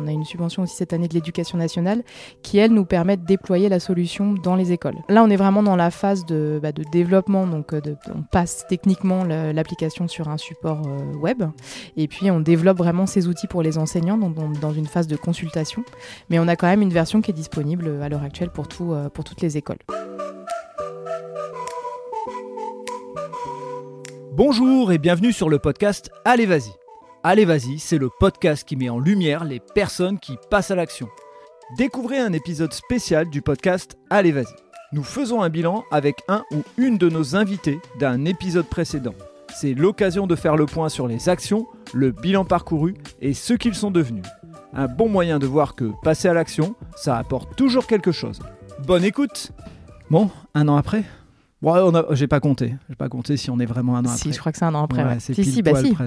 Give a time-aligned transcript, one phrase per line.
[0.00, 2.04] On a une subvention aussi cette année de l'éducation nationale
[2.42, 4.94] qui, elle, nous permet de déployer la solution dans les écoles.
[5.08, 9.24] Là, on est vraiment dans la phase de, bah, développement, donc de, on passe techniquement
[9.24, 11.42] l'application sur un support euh, web
[11.96, 15.84] et puis on développe vraiment ces outils pour les enseignants dans, une phase de consultation.
[16.30, 19.24] Mais on a quand même une version qui est disponible à l'heure actuelle euh, pour
[19.24, 19.78] toutes les écoles.
[24.32, 26.87] Bonjour et bienvenue sur le podcast Allez Vas-y.
[27.24, 31.08] Allez Vas-y, c'est le podcast qui met en lumière les personnes qui passent à l'action.
[31.76, 34.54] Découvrez un épisode spécial du podcast Allez Vas-y.
[34.92, 39.14] Nous faisons un bilan avec un ou une de nos invités d'un épisode précédent.
[39.52, 43.74] C'est l'occasion de faire le point sur les actions, le bilan parcouru et ce qu'ils
[43.74, 44.24] sont devenus.
[44.72, 48.38] Un bon moyen de voir que passer à l'action, ça apporte toujours quelque chose.
[48.86, 49.50] Bonne écoute
[50.08, 51.02] Bon, un an après?
[51.60, 52.76] Bon, j'ai pas compté.
[52.88, 54.18] J'ai pas compté si on est vraiment un an après.
[54.18, 55.18] Si, je crois que c'est un an après.
[55.18, 55.92] C'est si, si, bah si.
[55.92, 56.06] Bah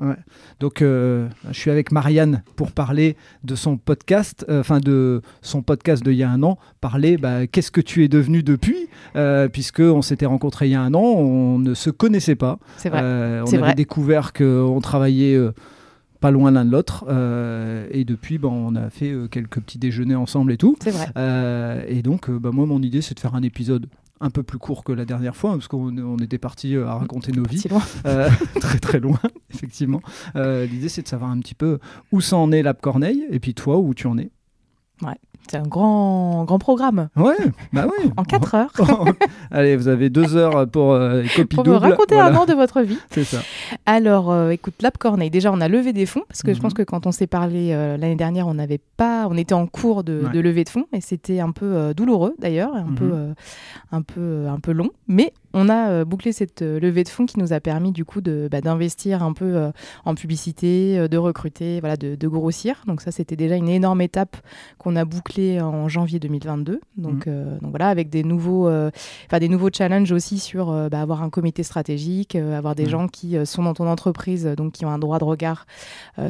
[0.00, 0.16] ouais.
[0.58, 5.62] Donc, euh, je suis avec Marianne pour parler de son podcast, euh, enfin de son
[5.62, 6.58] podcast d'il y a un an.
[6.80, 10.74] Parler, bah, qu'est-ce que tu es devenu depuis euh, Puisque on s'était rencontrés il y
[10.74, 12.58] a un an, on ne se connaissait pas.
[12.76, 13.00] C'est vrai.
[13.00, 13.74] on avait vrai.
[13.74, 15.38] découvert qu'on travaillait
[16.18, 17.04] pas loin l'un de l'autre.
[17.92, 20.76] et depuis, ben, on a fait quelques petits déjeuners ensemble et tout.
[20.82, 21.84] C'est vrai.
[21.86, 23.86] et donc, bah, moi, mon idée, c'est de faire un épisode
[24.22, 27.32] un peu plus court que la dernière fois, parce qu'on était parti euh, à raconter
[27.32, 27.64] nos vies.
[27.68, 27.82] Loin.
[28.06, 29.18] Euh, très très loin,
[29.52, 30.00] effectivement.
[30.36, 31.80] Euh, l'idée, c'est de savoir un petit peu
[32.12, 34.30] où ça en est l'App Corneille, et puis toi, où tu en es.
[35.02, 35.18] Ouais.
[35.50, 37.08] C'est un grand, grand programme.
[37.16, 37.36] Ouais,
[37.72, 38.10] bah oui.
[38.16, 38.72] en 4 heures.
[39.50, 42.80] Allez, vous avez 2 heures pour euh, copie Pour me raconter un an de votre
[42.82, 42.98] vie.
[43.10, 43.38] C'est ça.
[43.84, 46.72] Alors, euh, écoute, Lab Corneille, déjà, on a levé des fonds, parce que je pense
[46.72, 46.78] mhm.
[46.78, 50.04] que quand on s'est parlé euh, l'année dernière, on n'avait pas, on était en cours
[50.04, 53.34] de, de levée de fonds, et c'était un peu douloureux d'ailleurs, un, peu, mhm.
[53.92, 57.26] un, peu, un peu long, mais on a euh, bouclé cette euh, levée de fonds
[57.26, 59.70] qui nous a permis du coup de, bah, d'investir un peu euh,
[60.04, 62.82] en publicité, de recruter, voilà, de, grossir.
[62.86, 64.36] Donc ça, c'était déjà une énorme étape
[64.78, 66.80] qu'on a bouclée en janvier 2022.
[66.96, 67.58] Donc, mmh.
[67.60, 71.62] donc voilà, avec des nouveaux, enfin des nouveaux challenges aussi sur bah, avoir un comité
[71.62, 72.88] stratégique, avoir des mmh.
[72.88, 75.66] gens qui sont dans ton entreprise, donc qui ont un droit de regard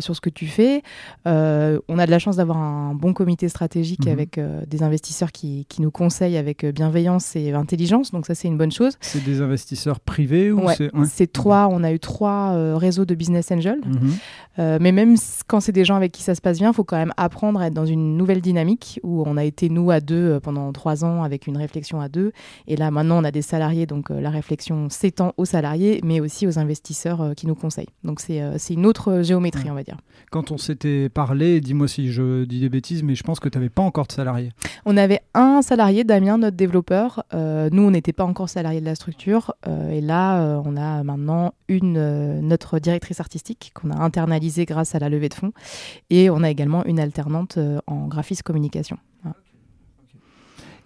[0.01, 0.83] sur ce que tu fais.
[1.25, 4.11] on a de la chance d'avoir un bon comité stratégique mmh.
[4.11, 8.11] avec des investisseurs qui, qui, nous conseillent avec bienveillance et intelligence.
[8.11, 8.97] Donc ça, c'est une bonne chose.
[9.13, 10.63] C'est des investisseurs privés ou
[11.07, 11.69] c'est trois.
[11.71, 13.81] On a eu trois euh, réseaux de business angels.
[13.85, 14.13] Mhm.
[14.59, 16.85] Euh, mais même quand c'est des gens avec qui ça se passe bien, il faut
[16.85, 20.01] quand même apprendre à être dans une nouvelle dynamique où on a été nous à
[20.01, 22.33] deux euh, pendant trois ans avec une réflexion à deux.
[22.67, 26.47] Et là maintenant on a des salariés, donc la réflexion s'étend aux salariés, mais aussi
[26.47, 27.89] aux investisseurs qui nous conseillent.
[28.05, 29.99] Donc c'est une autre géométrie, on va dire.
[30.31, 33.59] Quand on s'était parlé, dis-moi si je dis des bêtises, mais je pense que tu
[33.59, 34.53] n'avais pas encore de salariés.
[34.85, 37.25] On avait un salarié, Damien, notre développeur.
[37.33, 39.55] nous, on n'était pas encore salarié de la structure.
[39.67, 44.65] Euh, et là, euh, on a maintenant une, euh, notre directrice artistique qu'on a internalisée
[44.65, 45.53] grâce à la levée de fonds.
[46.11, 48.99] Et on a également une alternante en graphisme communication.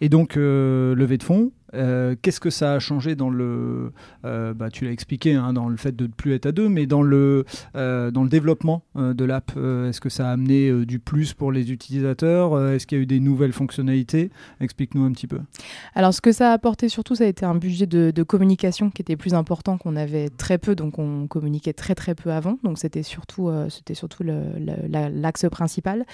[0.01, 3.93] Et donc, levée de fonds, euh, qu'est-ce que ça a changé dans le,
[4.25, 6.69] euh, bah, tu l'as expliqué, hein, dans le fait de ne plus être à deux,
[6.69, 7.45] mais dans le,
[7.77, 11.71] euh, dans le développement de l'app, est-ce que ça a amené du plus pour les
[11.71, 14.31] utilisateurs Est-ce qu'il y a eu des nouvelles fonctionnalités?
[14.61, 15.41] Explique-nous un petit peu.
[15.95, 19.03] Alors, ce que ça a apporté surtout, ça a été un budget de, communication qui
[19.03, 22.79] était plus important qu'on avait très peu, donc on communiquait très très peu avant, donc
[22.79, 26.05] c'était surtout, c'était surtout l'axe principal.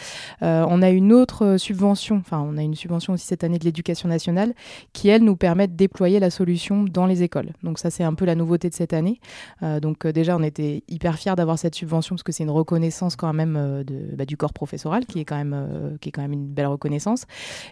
[0.40, 4.08] on a une autre subvention, enfin on a une subvention aussi cette année de l'éducation
[4.08, 4.54] nationale
[4.92, 7.50] qui elle nous permet de déployer la solution dans les écoles.
[7.64, 9.18] Donc ça, c'est un peu la nouveauté de cette année.
[9.64, 12.50] Euh, donc euh, déjà, on était hyper fiers d'avoir cette subvention parce que c'est une
[12.50, 13.82] reconnaissance quand même euh,
[14.16, 17.24] bah, du corps professoral qui est quand même une belle reconnaissance.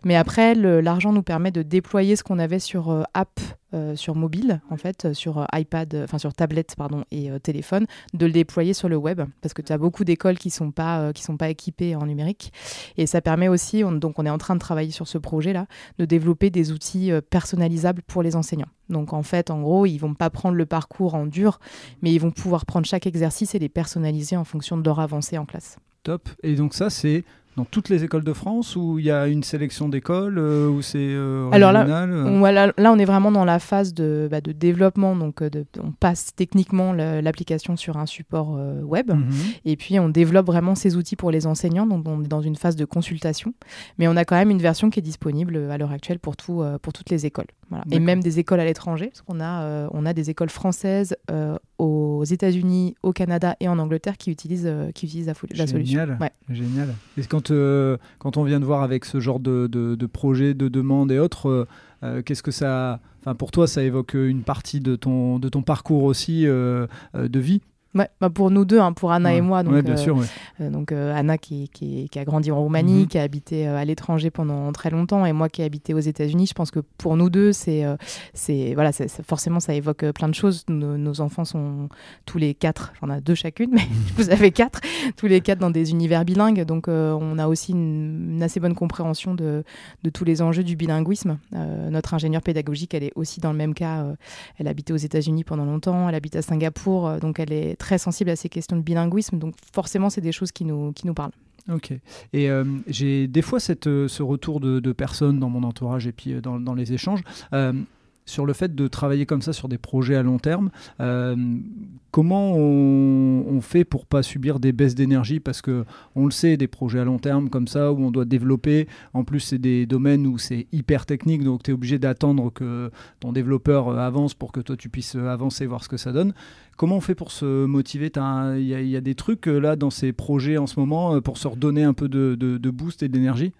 [0.05, 3.39] Mais après, l'argent nous permet de déployer ce qu'on avait sur app
[3.73, 7.87] euh, sur mobile, en fait, euh, sur euh, iPad, enfin sur tablette pardon, et téléphone,
[8.15, 10.71] de le déployer sur le web, parce que tu as beaucoup d'écoles qui ne sont,
[10.73, 12.53] pas, qui sont pas équipées en numérique.
[12.97, 15.67] Et ça permet aussi, donc on est en train de travailler sur ce projet-là,
[15.99, 18.69] de développer des outils personnalisables pour les enseignants.
[18.89, 21.61] Donc en fait, en gros, ils vont pas prendre le parcours en dur,
[22.03, 25.39] mais ils vont pouvoir prendre chaque exercice et les personnaliser en fonction de leur avancée
[25.39, 25.79] en classe.
[26.03, 26.29] Top.
[26.43, 27.25] Et donc ça, c'est
[27.57, 30.83] dans toutes les écoles de France ou il y a une sélection d'écoles euh, ou
[30.83, 31.85] c'est euh, Alors là,
[32.39, 35.17] voilà, là, on est vraiment dans la phase de, bah, de développement.
[35.17, 35.51] Donc, euh,
[35.83, 39.31] on passe techniquement l'application sur un support web mhm.
[39.65, 41.87] et puis on développe vraiment ces outils pour les enseignants.
[41.87, 43.53] Donc, on est dans une phase de consultation,
[43.99, 46.63] mais on a quand même une version qui est disponible à l'heure actuelle pour, tout,
[46.83, 47.47] pour toutes les écoles.
[47.91, 51.17] Et même des écoles à l'étranger, parce qu'on a, on a des écoles françaises
[51.79, 56.17] aux États-Unis, au Canada et en Angleterre qui utilisent, qui utilisent la, solution.
[56.21, 56.31] Ouais.
[56.49, 56.95] Génial.
[57.17, 60.69] Et quand euh, quand, on vient de voir avec ce genre de, de, projet, de
[60.69, 61.69] demande et autres, euh,
[62.03, 63.01] euh, qu'est-ce que ça.
[63.21, 67.61] Enfin, pour toi, ça évoque une partie de ton, de ton parcours aussi de vie?
[67.93, 69.65] Ouais, bah pour nous deux, hein, pour Anna et moi.
[69.65, 70.17] Donc, ouais, bien sûr,
[70.61, 73.07] euh, donc euh, Anna qui, qui, qui, a grandi en Roumanie, Mhm.
[73.09, 75.99] qui a habité euh, à l'étranger pendant très longtemps, et moi qui ai habité aux
[75.99, 76.47] États-Unis.
[76.47, 77.97] Je pense que pour nous deux, c'est, euh,
[78.33, 78.93] c'est voilà,
[79.27, 80.65] forcément ça évoque euh, plein de choses.
[80.69, 81.89] Nos, nos enfants sont
[82.27, 83.83] tous les quatre, j'en ai deux chacune, mais
[84.15, 84.81] vous avez quatre,
[85.17, 86.63] tous les quatre dans des univers bilingues.
[86.65, 89.65] Donc euh, on a aussi une, une assez bonne compréhension de,
[90.05, 91.39] de tous les enjeux du bilinguisme.
[91.57, 94.03] Euh, notre ingénieure pédagogique, elle est aussi dans le même cas.
[94.05, 94.15] euh,
[94.59, 97.80] elle a habité aux États-Unis pendant longtemps, elle habite à Singapour, euh, donc elle est
[97.81, 99.39] très sensible à ces questions de bilinguisme.
[99.39, 101.33] Donc forcément, c'est des choses qui nous, qui nous parlent.
[101.69, 101.93] Ok.
[102.33, 106.13] Et euh, j'ai des fois cette, euh, ce retour de, personnes dans mon entourage et
[106.13, 107.23] puis euh, dans, dans les échanges
[108.27, 110.71] sur le fait de travailler comme ça sur des projets à long terme.
[111.01, 111.37] Euh,
[112.11, 115.85] comment on, fait pour pas subir des baisses d'énergie Parce que
[116.15, 118.89] on le sait, des projets à long terme comme ça où on doit développer.
[119.13, 122.91] En plus, c'est des domaines où c'est hyper technique, donc tu es obligé d'attendre que
[123.21, 126.13] ton développeur euh, avance pour que toi tu puisses euh, avancer, voir ce que ça
[126.13, 126.33] donne.
[126.77, 128.11] Comment on fait pour se motiver?
[128.57, 131.47] Il y, y a des trucs là dans ces projets en ce moment pour se
[131.47, 133.53] redonner un peu de boost et d'énergie?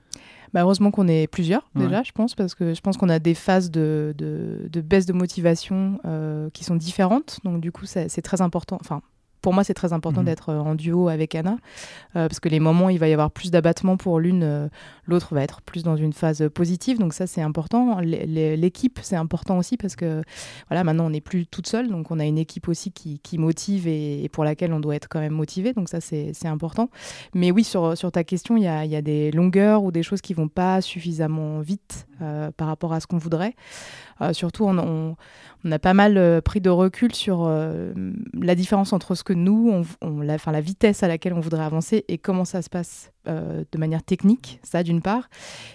[0.53, 1.85] Bah, heureusement qu'on est plusieurs Ouais.
[1.85, 5.07] déjà, je pense, parce que je pense qu'on a des phases de, de, de baisse
[5.07, 7.39] de motivation euh, qui sont différentes.
[7.45, 8.79] Donc du coup, c'est très important.
[8.81, 9.01] Enfin,
[9.43, 10.27] pour moi, c'est très important Mhm.
[10.27, 11.57] d'être euh, en duo avec Anna,
[12.17, 14.69] euh, parce que les moments où il va y avoir plus d'abattement pour l'une, euh,
[15.07, 16.99] l'autre va être plus dans une phase positive.
[16.99, 17.99] Donc ça, c'est important.
[18.01, 20.23] L'équipe, c'est important aussi, parce que
[20.69, 23.39] voilà, maintenant, on n'est plus toute seule, donc on a une équipe aussi qui, qui
[23.39, 25.73] motive et, et pour laquelle on doit être quand même motivé.
[25.73, 26.91] Donc ça, c'est important.
[27.35, 30.03] Mais oui, sur, sur ta question, il y a, y a des longueurs ou des
[30.03, 33.55] choses qui vont pas suffisamment vite euh, par rapport à ce qu'on voudrait.
[34.21, 35.17] Euh, surtout, on,
[35.71, 37.51] a pas mal euh, pris de recul sur
[38.35, 42.19] la différence entre ce que nous, on, la, vitesse à laquelle on voudrait avancer et
[42.19, 45.29] comment ça se passe de manière technique, ça d'une part,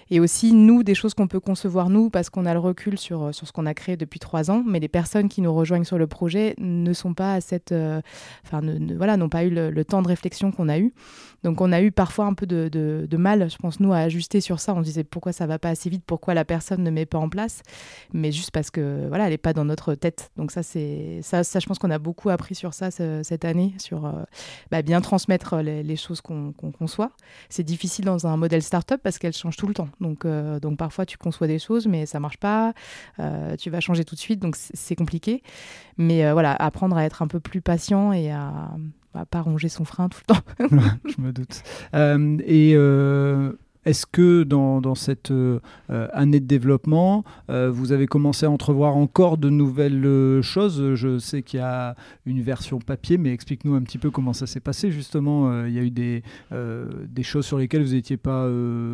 [0.09, 3.29] et aussi nous, des choses qu'on peut concevoir nous parce qu'on a le recul sur,
[3.33, 6.07] ce qu'on a créé depuis trois ans, mais les personnes qui nous rejoignent sur le
[6.07, 7.73] projet ne sont pas à cette,
[8.43, 10.91] enfin, ne, ne- voilà, n'ont pas eu le, temps de réflexion qu'on a eu.
[11.45, 14.59] Donc on a eu parfois un peu de, mal, je pense, nous, à ajuster sur
[14.59, 14.73] ça.
[14.73, 17.17] On se disait pourquoi ça va pas assez vite, pourquoi la personne ne met pas
[17.17, 17.63] en place,
[18.13, 20.29] mais juste parce que voilà, elle n'est pas dans notre tête.
[20.37, 23.45] Donc ça, c'est ça, ça, je pense qu'on a beaucoup appris sur ça ce- cette
[23.45, 24.11] année, sur euh,
[24.69, 27.11] bah, bien transmettre les, les choses qu'on conçoit.
[27.49, 29.89] C'est difficile dans un modèle startup parce qu'elle change tout le temps.
[29.99, 32.73] Donc, euh, donc parfois tu conçois des choses, mais ça marche pas.
[33.19, 35.41] Euh, tu vas changer tout de suite, donc c'est- compliqué.
[35.97, 38.69] Mais euh, voilà, apprendre à être un peu plus patient et à
[39.17, 40.41] à pas ronger son frein tout le temps.
[41.05, 41.63] Je me doute.
[41.93, 43.53] Euh, et euh,
[43.85, 45.59] est-ce que dans, cette euh,
[45.91, 50.95] euh, année de développement, euh, vous avez commencé à entrevoir encore de nouvelles choses?
[50.95, 51.95] Je sais qu'il y a
[52.25, 55.65] une version papier, mais explique-nous un petit peu comment ça s'est passé justement.
[55.65, 58.49] Il y a eu des, des choses sur lesquelles vous n'étiez pas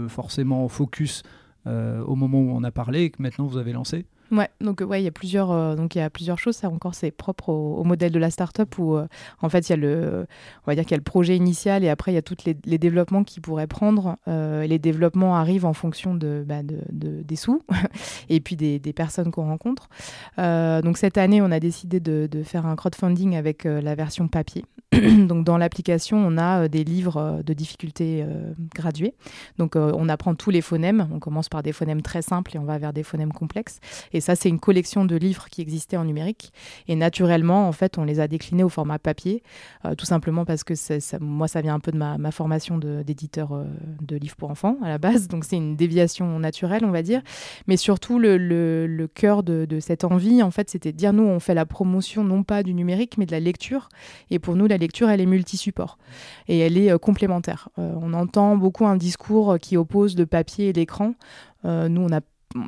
[0.10, 1.24] forcément en focus
[1.66, 4.86] au moment où on a parlé et que maintenant vous avez lancé Ouais, donc euh,
[4.86, 6.56] ouais, il y a plusieurs, euh, donc il y a plusieurs choses.
[6.56, 9.08] Ça encore, c'est propre au, modèle de la startup où euh,
[9.42, 10.26] en fait il y a le,
[10.66, 12.38] on va dire qu'il y a le projet initial et après il y a tous
[12.46, 14.18] les, développements qui pourraient prendre.
[14.28, 17.62] Les développements arrivent en fonction de, bah, de, de- des sous
[18.30, 19.90] et puis des, personnes qu'on rencontre.
[20.38, 24.66] Donc cette année, on a décidé de, faire un crowdfunding avec la version papier.
[24.92, 29.14] donc dans l'application, on a des livres de difficulté euh, gradués.
[29.58, 31.08] Donc on apprend tous les phonèmes.
[31.14, 33.80] On commence par des phonèmes très simples et on va vers des phonèmes complexes.
[34.22, 36.54] Ça, c'est une collection de livres qui existait en numérique.
[36.88, 39.44] Et naturellement, en fait, on les a déclinés au format papier,
[39.86, 40.74] euh, tout simplement parce que
[41.20, 43.66] moi, ça vient un peu de ma, ma formation d'éditeur euh,
[44.02, 45.28] de livres pour enfants à la base.
[45.28, 47.22] Donc c'est une déviation naturelle, on va dire.
[47.68, 51.54] Mais surtout, le, cœur de, cette envie, en fait, c'était de dire, nous, on fait
[51.54, 53.90] la promotion non pas du numérique, mais de la lecture.
[54.30, 55.98] Et pour nous, la lecture, elle est multi-support.
[56.48, 57.70] Et elle est euh, complémentaire.
[57.78, 61.16] On entend beaucoup un discours qui oppose le papier et l'écran.
[61.64, 62.22] Nous, on a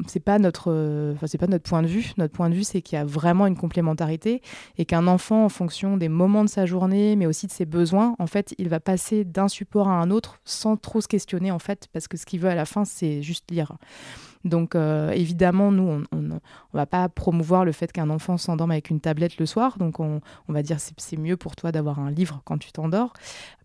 [0.07, 2.13] c'est pas notre euh, c'est pas notre point de vue.
[2.17, 4.41] Notre point de vue c'est qu'il y a vraiment une complémentarité
[4.77, 8.15] et qu'un enfant en fonction des moments de sa journée mais aussi de ses besoins
[8.19, 11.59] en fait il va passer d'un support à un autre sans trop se questionner en
[11.59, 13.73] fait parce que ce qu'il veut à la fin c'est juste lire
[14.43, 16.39] donc euh, évidemment nous on, on
[16.77, 20.21] va pas promouvoir le fait qu'un enfant s'endorme avec une tablette le soir donc on,
[20.47, 23.13] va dire c'est c'est mieux pour toi d'avoir un livre quand tu t'endors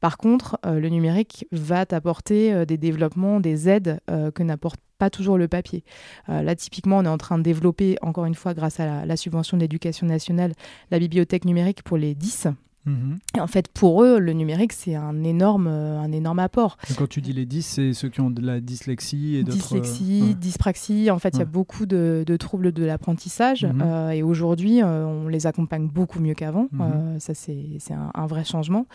[0.00, 4.00] par contre euh, le numérique va t'apporter euh, des développements des aides
[4.34, 5.84] que n'apporte pas toujours le papier.
[6.26, 9.16] Là, typiquement, on est en train de développer, encore une fois, grâce à la, la
[9.16, 10.52] subvention de l'éducation nationale,
[10.90, 12.48] la bibliothèque numérique pour les 10.
[13.36, 16.76] Et en fait, pour eux, le numérique, c'est un énorme, euh, un énorme apport.
[16.90, 19.56] Et Quand tu dis les 10, c'est ceux qui ont de la dyslexie et d'autres.
[19.56, 20.34] Dyslexie, euh, ouais.
[20.34, 23.64] dyspraxie, en fait, il y a beaucoup de, de troubles de l'apprentissage.
[23.64, 23.82] Mhm.
[23.82, 26.68] euh, et aujourd'hui, euh, on les accompagne beaucoup mieux qu'avant.
[26.72, 26.80] Mhm.
[26.80, 28.86] Euh, ça, c'est un, un vrai changement.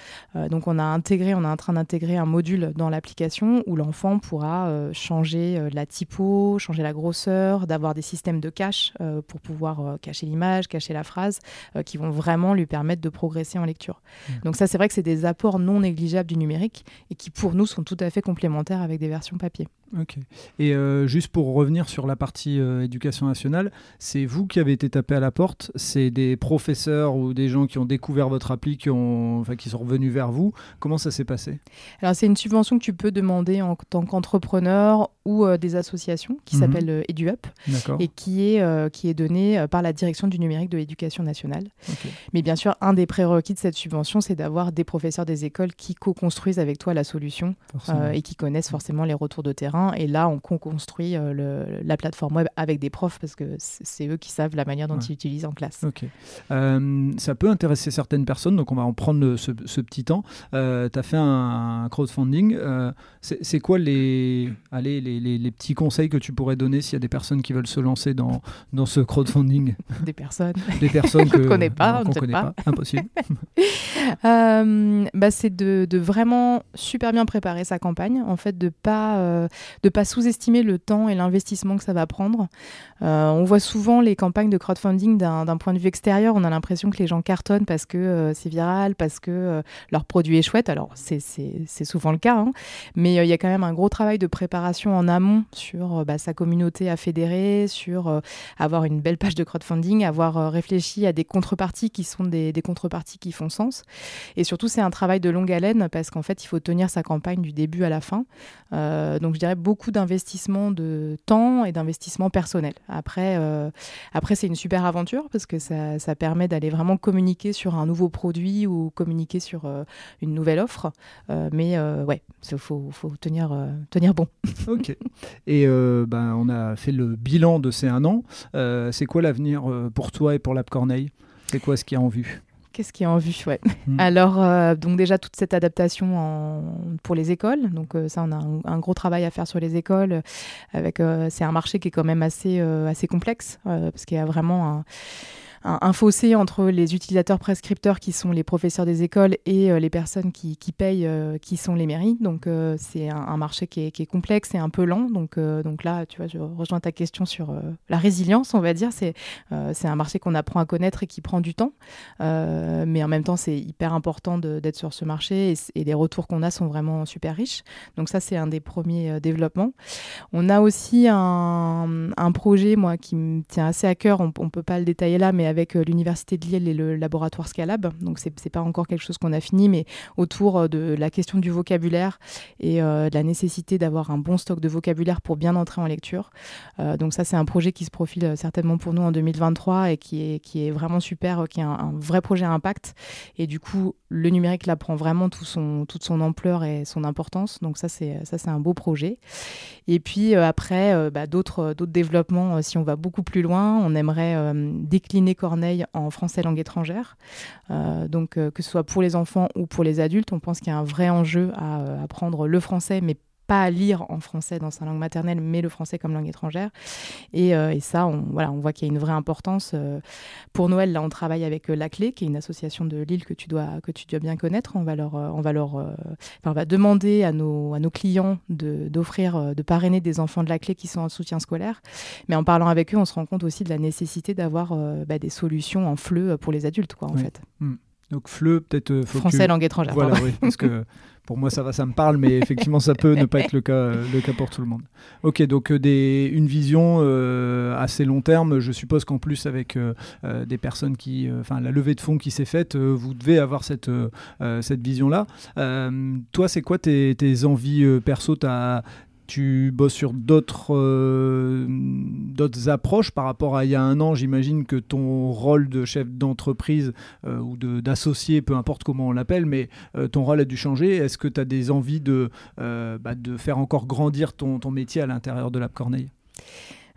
[0.50, 4.20] Donc, on a intégré, on est en train d'intégrer un module dans l'application où l'enfant
[4.20, 8.94] pourra changer la typo, changer la grosseur, d'avoir des systèmes de cache
[9.28, 11.40] pour pouvoir cacher l'image, cacher la phrase,
[11.86, 13.83] qui vont vraiment lui permettre de progresser en lecture.
[13.92, 14.34] Mmh.
[14.46, 17.54] Donc ça, c'est vrai que c'est des apports non négligeables du numérique et qui, pour
[17.54, 19.68] nous, sont tout à fait complémentaires avec des versions papier.
[20.00, 20.18] Ok.
[20.58, 24.72] Et euh, juste pour revenir sur la partie euh, éducation nationale, c'est vous qui avez
[24.72, 28.52] été tapé à la porte, c'est des professeurs ou des gens qui ont découvert votre
[28.52, 30.54] appli, qui, ont, enfin, qui sont revenus vers vous.
[30.80, 31.60] Comment ça s'est passé?
[32.02, 36.38] Alors c'est une subvention que tu peux demander en tant qu'entrepreneur ou euh, des associations
[36.46, 36.62] qui mhm.
[36.62, 37.48] s'appelle EduUp
[38.00, 41.66] et qui est, qui est donnée par la direction du numérique de l'éducation nationale.
[42.34, 45.74] Mais bien sûr, un des prérequis de cette subvention, c'est d'avoir des professeurs des écoles
[45.74, 47.56] qui co-construisent avec toi la solution
[48.12, 52.36] et qui connaissent forcément les retours de terrain et là, on construit euh, la plateforme
[52.36, 55.46] web avec des profs parce que c'est eux qui savent la manière dont ils utilisent
[55.46, 55.84] en classe.
[55.84, 56.06] Ok.
[56.52, 60.24] Euh, ça peut intéresser certaines personnes, donc on va en prendre ce, petit temps.
[60.54, 62.58] Euh, tu as fait un, crowdfunding.
[63.22, 67.00] c'est quoi les, allez, les, les, petits conseils que tu pourrais donner s'il y a
[67.00, 69.76] des personnes qui veulent se lancer dans, dans ce crowdfunding?
[70.04, 70.54] Des personnes.
[70.80, 72.04] Des personnes que, ne connaît pas.
[72.06, 72.54] on ne connaît pas.
[72.66, 73.04] Impossible.
[75.14, 78.22] bah, c'est de, de, vraiment super bien préparer sa campagne.
[78.22, 79.48] En fait, de pas
[79.82, 82.48] de pas sous-estimer le temps et l'investissement que ça va prendre.
[83.02, 86.36] Euh, on voit souvent les campagnes de crowdfunding d'un point de vue extérieur.
[86.36, 89.62] On a l'impression que les gens cartonnent parce que euh, c'est viral, parce que euh,
[89.92, 90.70] leur produit est chouette.
[90.70, 91.20] Alors, c'est
[91.84, 92.52] souvent le cas, hein.
[92.96, 96.18] mais il y a quand même un gros travail de préparation en amont sur bah,
[96.18, 98.22] sa communauté à fédérer, sur
[98.58, 102.62] avoir une belle page de crowdfunding, avoir réfléchi à des contreparties qui sont des, des
[102.62, 103.84] contreparties qui font sens.
[104.38, 107.04] Et surtout, c'est un travail de longue haleine parce qu'en fait, il faut tenir sa
[107.04, 108.26] campagne du début à la fin.
[108.72, 112.74] donc, je dirais beaucoup d'investissement de temps et d'investissement personnel.
[112.88, 113.70] Après, euh,
[114.14, 117.86] après c'est une super aventure parce que ça, ça permet d'aller vraiment communiquer sur un
[117.86, 119.84] nouveau produit ou communiquer sur euh,
[120.22, 120.92] une nouvelle offre.
[121.30, 123.56] Euh, mais ouais, il faut, faut, tenir,
[123.90, 124.28] tenir bon.
[124.68, 124.96] ok.
[125.48, 128.24] Et ben, on a fait le bilan de ces un an.
[128.92, 131.10] c'est quoi l'avenir pour toi et pour l'App Corneille?
[131.48, 132.42] C'est quoi ce qui est en vue?
[132.74, 133.60] Qu'est-ce qui est en vue ouais.
[133.86, 134.00] Hmm.
[134.00, 136.64] Alors, euh, donc déjà, toute cette adaptation en...
[137.04, 137.70] pour les écoles.
[137.70, 140.24] Donc, euh, ça, on a un, gros travail à faire sur les écoles.
[140.74, 144.20] Avec, euh, c'est un marché qui est quand même assez, assez complexe, parce qu'il y
[144.20, 144.86] a vraiment un
[145.64, 149.90] un, fossé entre les utilisateurs prescripteurs qui sont les professeurs des écoles et euh, les
[149.90, 152.18] personnes qui, payent, euh, qui sont les mairies.
[152.20, 155.10] Donc euh, c'est un, marché qui est, complexe et un peu lent.
[155.10, 157.56] Donc, donc là, tu vois, je rejoins ta question sur
[157.90, 158.90] la résilience, on va dire.
[158.92, 159.14] C'est
[159.74, 161.74] c'est un marché qu'on apprend à connaître et qui prend du temps.
[162.20, 166.44] mais en même temps, c'est hyper important d'être sur ce marché et, les retours qu'on
[166.44, 167.64] a sont vraiment super riches.
[167.98, 169.74] Donc ça, c'est un des premiers développements.
[170.32, 174.22] On a aussi un, un, projet, moi, qui me tient assez à cœur.
[174.22, 176.96] On ne peut pas le détailler là, mais avec euh, l'Université de Lille et le
[176.96, 177.94] laboratoire Scalab.
[178.02, 179.86] Donc, ce n'est pas encore quelque chose qu'on a fini, mais
[180.18, 182.20] autour euh, de la question du vocabulaire
[182.60, 185.86] et euh, de la nécessité d'avoir un bon stock de vocabulaire pour bien entrer en
[185.86, 186.32] lecture.
[186.98, 190.42] donc, ça, c'est un projet qui se profile certainement pour nous en 2023 et qui
[190.56, 192.96] est, vraiment super, qui est un, vrai projet impact.
[193.38, 197.04] Et du coup, le numérique là prend vraiment tout son, toute son ampleur et son
[197.04, 197.60] importance.
[197.62, 199.20] Donc, ça, c'est un beau projet.
[199.88, 205.36] Et puis, après, bah, d'autres développements, si on va beaucoup plus loin, on aimerait décliner
[205.44, 207.18] Corneille en français langue étrangère.
[207.70, 210.60] Euh, donc euh, que ce soit pour les enfants ou pour les adultes, on pense
[210.60, 214.10] qu'il y a un vrai enjeu à euh, apprendre le français, mais pas à lire
[214.10, 216.70] en français dans sa langue maternelle, mais le français comme langue étrangère.
[217.34, 219.72] Et, euh, et ça, on, voilà, on voit qu'il y a une vraie importance.
[219.74, 220.00] Euh,
[220.54, 223.26] pour Noël, là, on travaille avec euh, La Clé, qui est une association de Lille
[223.26, 224.76] que tu dois, que tu dois bien connaître.
[224.76, 225.92] On va, leur, on va, leur, enfin,
[226.46, 230.60] on va demander à nos, à nos clients d'offrir, de, parrainer des enfants de La
[230.60, 231.82] Clé qui sont en soutien scolaire.
[232.28, 235.20] Mais en parlant avec eux, on se rend compte aussi de la nécessité d'avoir bah,
[235.20, 237.42] des solutions en fleu pour les adultes, quoi, en fait.
[237.60, 237.76] Hmm.
[238.14, 239.02] Donc FLE, peut-être...
[239.06, 239.96] Français, langue étrangère.
[239.96, 240.86] Voilà, oui, parce que
[241.26, 243.62] pour moi, ça va, ça me parle, mais effectivement, ça peut ne pas être le
[243.62, 244.84] cas, le cas pour tout le monde.
[245.24, 248.60] Ok, donc euh, des, une vision euh, assez long terme.
[248.60, 249.94] Je suppose qu'en plus, avec euh,
[250.46, 253.90] des personnes qui, enfin, la levée de fonds qui s'est faite, vous devez avoir cette,
[254.62, 255.26] cette vision-là.
[256.32, 258.36] toi, c'est quoi tes, tes envies perso?
[258.44, 258.84] As
[259.34, 264.14] tu bosses sur d'autres euh, d'autres approches par rapport à il y a un an.
[264.14, 266.94] J'imagine que ton rôle de chef d'entreprise
[267.26, 270.98] euh, ou d'associé, peu importe comment on l'appelle, mais euh, ton rôle a dû changer.
[270.98, 275.02] Est-ce que tu as des envies de, bah, de faire encore grandir ton, ton métier
[275.02, 276.12] à l'intérieur de l'App Corneille?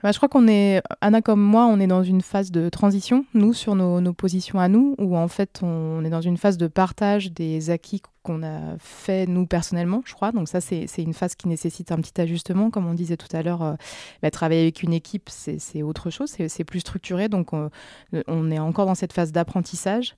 [0.02, 3.24] Bah, je crois qu'on est, Anna comme moi, on est dans une phase de transition,
[3.32, 6.58] nous, sur nos, nos positions à nous, où en fait on est dans une phase
[6.58, 10.33] de partage des acquis qu'on a fait nous personnellement, je crois.
[10.33, 12.71] Donc ça, c'est une phase qui nécessite un petit ajustement.
[12.71, 13.75] Comme on disait tout à l'heure, euh,
[14.21, 17.28] bah, travailler avec une équipe, c'est autre chose, c'est plus structuré.
[17.28, 17.71] Donc on,
[18.50, 20.16] est encore dans cette phase d'apprentissage.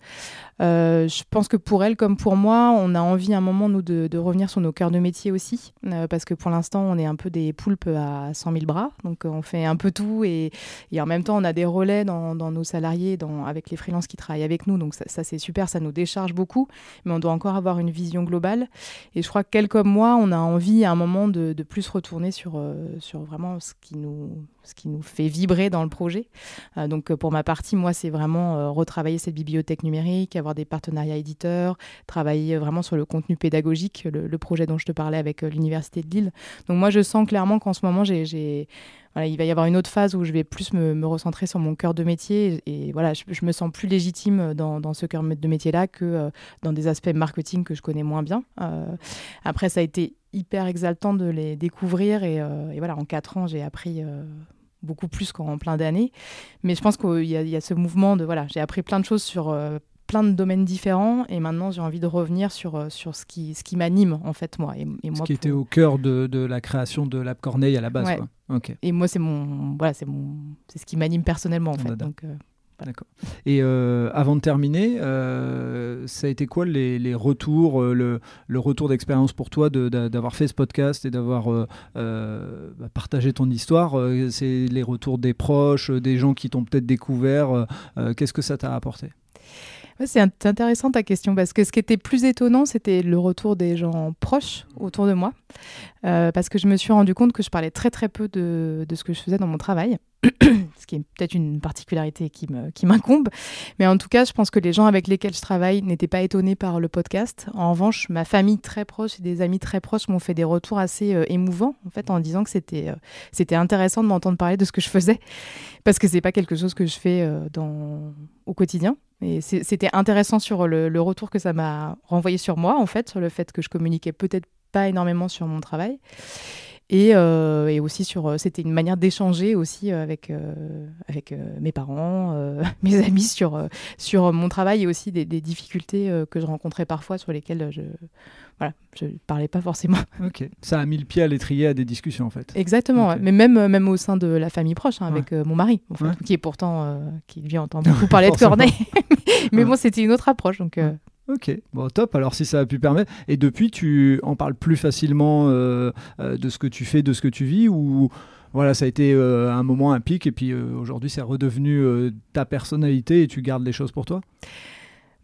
[0.60, 3.82] Euh, je pense que pour elle comme pour moi, on a envie un moment, nous,
[3.82, 5.74] de, revenir sur nos cœurs de métier aussi.
[5.86, 8.90] Euh, parce que pour l'instant, on est un peu des poulpes à 100 000 bras.
[9.04, 10.24] Donc on fait un peu tout.
[10.24, 10.50] Et,
[10.98, 14.44] en même temps, on a des relais dans, nos salariés, avec les freelances qui travaillent
[14.44, 14.78] avec nous.
[14.78, 16.68] Donc ça, c'est super, ça nous décharge beaucoup.
[17.04, 18.68] Mais on doit encore avoir une vision globale.
[19.14, 21.62] Et je crois que quel comme moi, on a envie à un moment de, de
[21.62, 24.30] plus retourner sur, euh, sur vraiment ce qui, nous,
[24.62, 26.28] ce qui nous fait vibrer dans le projet.
[26.76, 30.64] Euh, donc pour ma partie, moi, c'est vraiment euh, retravailler cette bibliothèque numérique, avoir des
[30.64, 31.76] partenariats éditeurs,
[32.06, 36.02] travailler vraiment sur le contenu pédagogique, le, le projet dont je te parlais avec l'Université
[36.02, 36.32] de Lille.
[36.68, 38.68] Donc moi, je sens clairement qu'en ce moment, j'ai
[39.16, 41.74] il va y avoir une autre phase où je vais plus me, recentrer sur mon
[41.74, 45.86] cœur de métier et, voilà, je, me sens plus légitime dans, ce cœur de métier-là
[45.86, 46.30] que euh,
[46.62, 48.42] dans des aspects marketing que je connais moins bien.
[48.60, 48.86] Euh,
[49.44, 53.46] après, ça a été hyper exaltant de les découvrir et, euh, voilà, en quatre ans,
[53.46, 54.02] j'ai appris
[54.82, 56.12] beaucoup plus qu'en plein d'années.
[56.62, 59.22] Mais je pense qu'il y, a ce mouvement de voilà, j'ai appris plein de choses
[59.22, 59.56] sur
[60.08, 63.54] plein de domaines différents et maintenant j'ai envie de revenir sur, euh, sur ce qui,
[63.54, 64.74] ce qui m'anime en fait moi.
[64.76, 65.36] Et, et moi ce qui pour...
[65.36, 68.06] était au cœur de, de, la création de l'App Corneille à la base.
[68.06, 68.16] Ouais.
[68.16, 68.56] Quoi.
[68.56, 68.76] Okay.
[68.82, 70.34] Et moi c'est mon voilà c'est mon
[70.66, 71.94] c'est ce qui m'anime personnellement en fait.
[71.94, 72.38] Donc, euh, voilà.
[72.86, 73.08] D'accord.
[73.44, 78.58] Et euh, avant de terminer, euh, ça a été quoi les, les retours, le, le,
[78.60, 81.48] retour d'expérience pour toi d'avoir fait ce podcast et d'avoir
[81.96, 83.96] bah, partagé ton histoire
[84.30, 87.66] C'est les retours des proches, des gens qui t'ont peut-être découvert.
[88.16, 89.10] Qu'est-ce que ça t'a apporté?
[90.06, 93.76] C'est intéressant ta question parce que ce qui était plus étonnant, c'était le retour des
[93.76, 95.32] gens proches autour de moi.
[96.04, 98.86] Euh, parce que je me suis rendu compte que je parlais très très peu de,
[98.94, 103.28] ce que je faisais dans mon travail, ce qui est peut-être une particularité qui m'incombe.
[103.28, 106.06] Qui Mais en tout cas, je pense que les gens avec lesquels je travaille n'étaient
[106.06, 107.48] pas étonnés par le podcast.
[107.54, 110.78] En revanche, ma famille très proche et des amis très proches m'ont fait des retours
[110.78, 111.74] assez euh, émouvants,
[112.08, 112.94] en disant que c'était euh,
[113.32, 115.18] c'était intéressant de m'entendre parler de ce que je faisais,
[115.82, 117.28] parce que c'est pas quelque chose que je fais
[118.46, 118.96] au quotidien.
[119.20, 123.08] Et c'était intéressant sur le, le, retour que ça m'a renvoyé sur moi, en fait,
[123.08, 125.98] sur le fait que je communiquais peut-être pas énormément sur mon travail.
[126.90, 131.70] Et, euh, et, aussi sur c'était une manière d'échanger aussi avec euh, avec euh, mes
[131.70, 132.34] parents
[132.82, 133.68] mes amis sur
[133.98, 137.82] sur mon travail et aussi des, des difficultés que je rencontrais parfois sur lesquelles je
[138.58, 141.84] voilà je parlais pas forcément ok ça a mis le pied à l'étrier à des
[141.84, 143.16] discussions en fait exactement okay.
[143.18, 143.22] ouais.
[143.22, 145.44] mais même même au sein de la famille proche hein, avec ouais.
[145.44, 146.10] mon mari en fait, ouais.
[146.24, 148.72] qui est pourtant qui lui entend beaucoup parler de Corneille
[149.52, 150.78] mais bon c'était une autre approche donc
[151.28, 152.14] Ok, bon top.
[152.14, 156.38] Alors si ça a pu permettre, et depuis tu en parles plus facilement euh, euh,
[156.38, 158.08] de ce que tu fais, de ce que tu vis, ou
[158.54, 162.46] voilà, ça a été euh, un moment, un pic, et puis aujourd'hui c'est redevenu ta
[162.46, 164.22] personnalité et tu gardes les choses pour toi?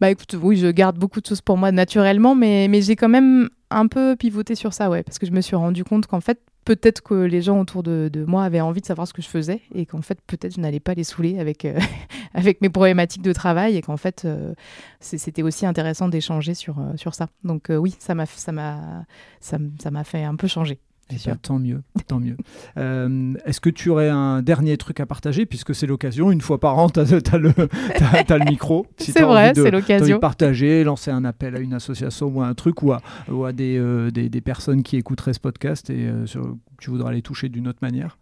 [0.04, 3.86] Bah oui, je garde beaucoup de choses pour moi naturellement, mais, j'ai quand même un
[3.86, 7.02] peu pivoté sur ça, ouais, parce que je me suis rendu compte qu'en fait, peut-être
[7.02, 9.86] que les gens autour de, moi avaient envie de savoir ce que je faisais et
[9.86, 11.78] qu'en fait peut-être je n'allais pas les saouler avec, euh,
[12.60, 14.54] mes problématiques de travail et qu'en fait euh,
[15.00, 17.28] c'était aussi intéressant d'échanger sur, euh, ça.
[17.42, 20.78] Donc oui, ça m'a fait un peu changer.
[21.10, 22.36] Bien, tant mieux, tant mieux.
[22.76, 26.58] Euh, Est-ce que tu aurais un dernier truc à partager, puisque c'est l'occasion, une fois
[26.58, 27.52] par an, tu as, as, le,
[28.00, 28.86] as, as le micro.
[28.96, 30.18] Si c'est vrai, c'est l'occasion.
[30.18, 33.52] partager, lancer un appel à une association ou à un truc, ou à, ou à
[33.52, 37.22] des, euh, des, des, personnes qui écouteraient ce podcast et euh, sur, tu voudrais les
[37.22, 38.18] toucher d'une autre manière?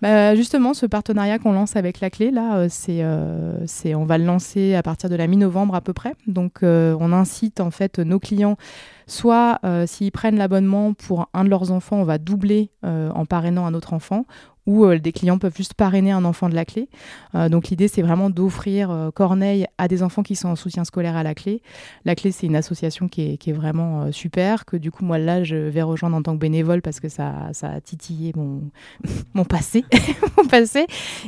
[0.00, 4.18] Bah, Justement, ce partenariat qu'on lance avec la clé, là, euh, c'est, euh, on va
[4.18, 6.14] le lancer à partir de la mi-novembre à peu près.
[6.26, 8.56] Donc, euh, on incite en fait nos clients
[9.06, 13.24] soit euh, s'ils prennent l'abonnement pour un de leurs enfants, on va doubler euh, en
[13.24, 14.26] parrainant un autre enfant,
[14.66, 16.88] ou euh, des clients peuvent juste parrainer un enfant de la clé.
[17.34, 20.84] Euh, donc l'idée, c'est vraiment d'offrir euh, Corneille à des enfants qui sont en soutien
[20.84, 21.62] scolaire à la clé.
[22.04, 25.56] La clé, c'est une association qui est, vraiment super, que du coup, moi, là, je
[25.56, 28.62] vais rejoindre en tant que bénévole parce que ça, ça a titillé mon,
[29.34, 29.84] mon passé.
[30.36, 30.86] mon passé.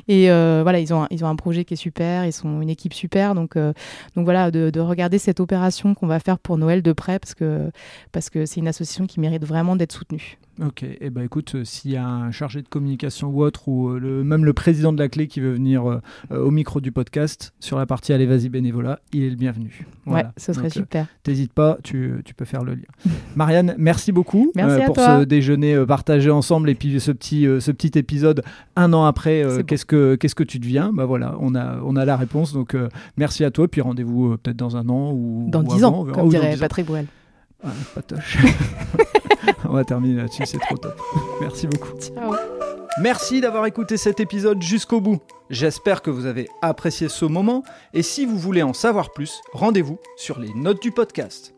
[0.08, 2.70] Et voilà, ils ont, un, ils ont un projet qui est super, ils sont une
[2.70, 3.34] équipe super.
[3.34, 7.18] Donc, donc voilà, de, de, regarder cette opération qu'on va faire pour Noël de près
[7.18, 7.70] parce que
[8.12, 10.38] c'est parce que une association qui mérite vraiment d'être soutenue.
[10.64, 13.68] Ok, et eh ben écoute, euh, s'il y a un chargé de communication ou autre,
[13.68, 16.80] ou euh, le, même le président de la clé qui veut venir euh, au micro
[16.80, 19.86] du podcast sur la partie Allez vas-y bénévolat, il est le bienvenu.
[20.04, 20.28] Voilà.
[20.28, 21.06] Ouais, ce serait Donc, super.
[21.22, 22.82] T'hésites pas, tu, tu, peux faire le lien.
[23.36, 27.96] Marianne, merci beaucoup merci pour ce déjeuner partagé ensemble et puis ce petit, ce petit
[27.96, 28.42] épisode
[28.74, 29.44] un an après.
[29.66, 30.92] qu'est-ce que qu'est-ce que tu deviens?
[30.92, 32.52] Bah voilà, on a on a la réponse.
[32.52, 32.76] Donc
[33.16, 36.30] merci à toi, puis rendez-vous peut-être dans un an ou dans dix ans, comme oh,
[36.30, 37.06] dirait Patrick Bruel.
[37.64, 38.38] Ah, patoche.
[39.64, 40.98] On va terminer là-dessus, c'est trop top.
[41.40, 41.98] Merci beaucoup.
[41.98, 42.34] Ciao.
[43.00, 45.20] Merci d'avoir écouté cet épisode jusqu'au bout.
[45.50, 47.62] J'espère que vous avez apprécié ce moment
[47.94, 51.57] et si vous voulez en savoir plus, rendez-vous sur les notes du podcast.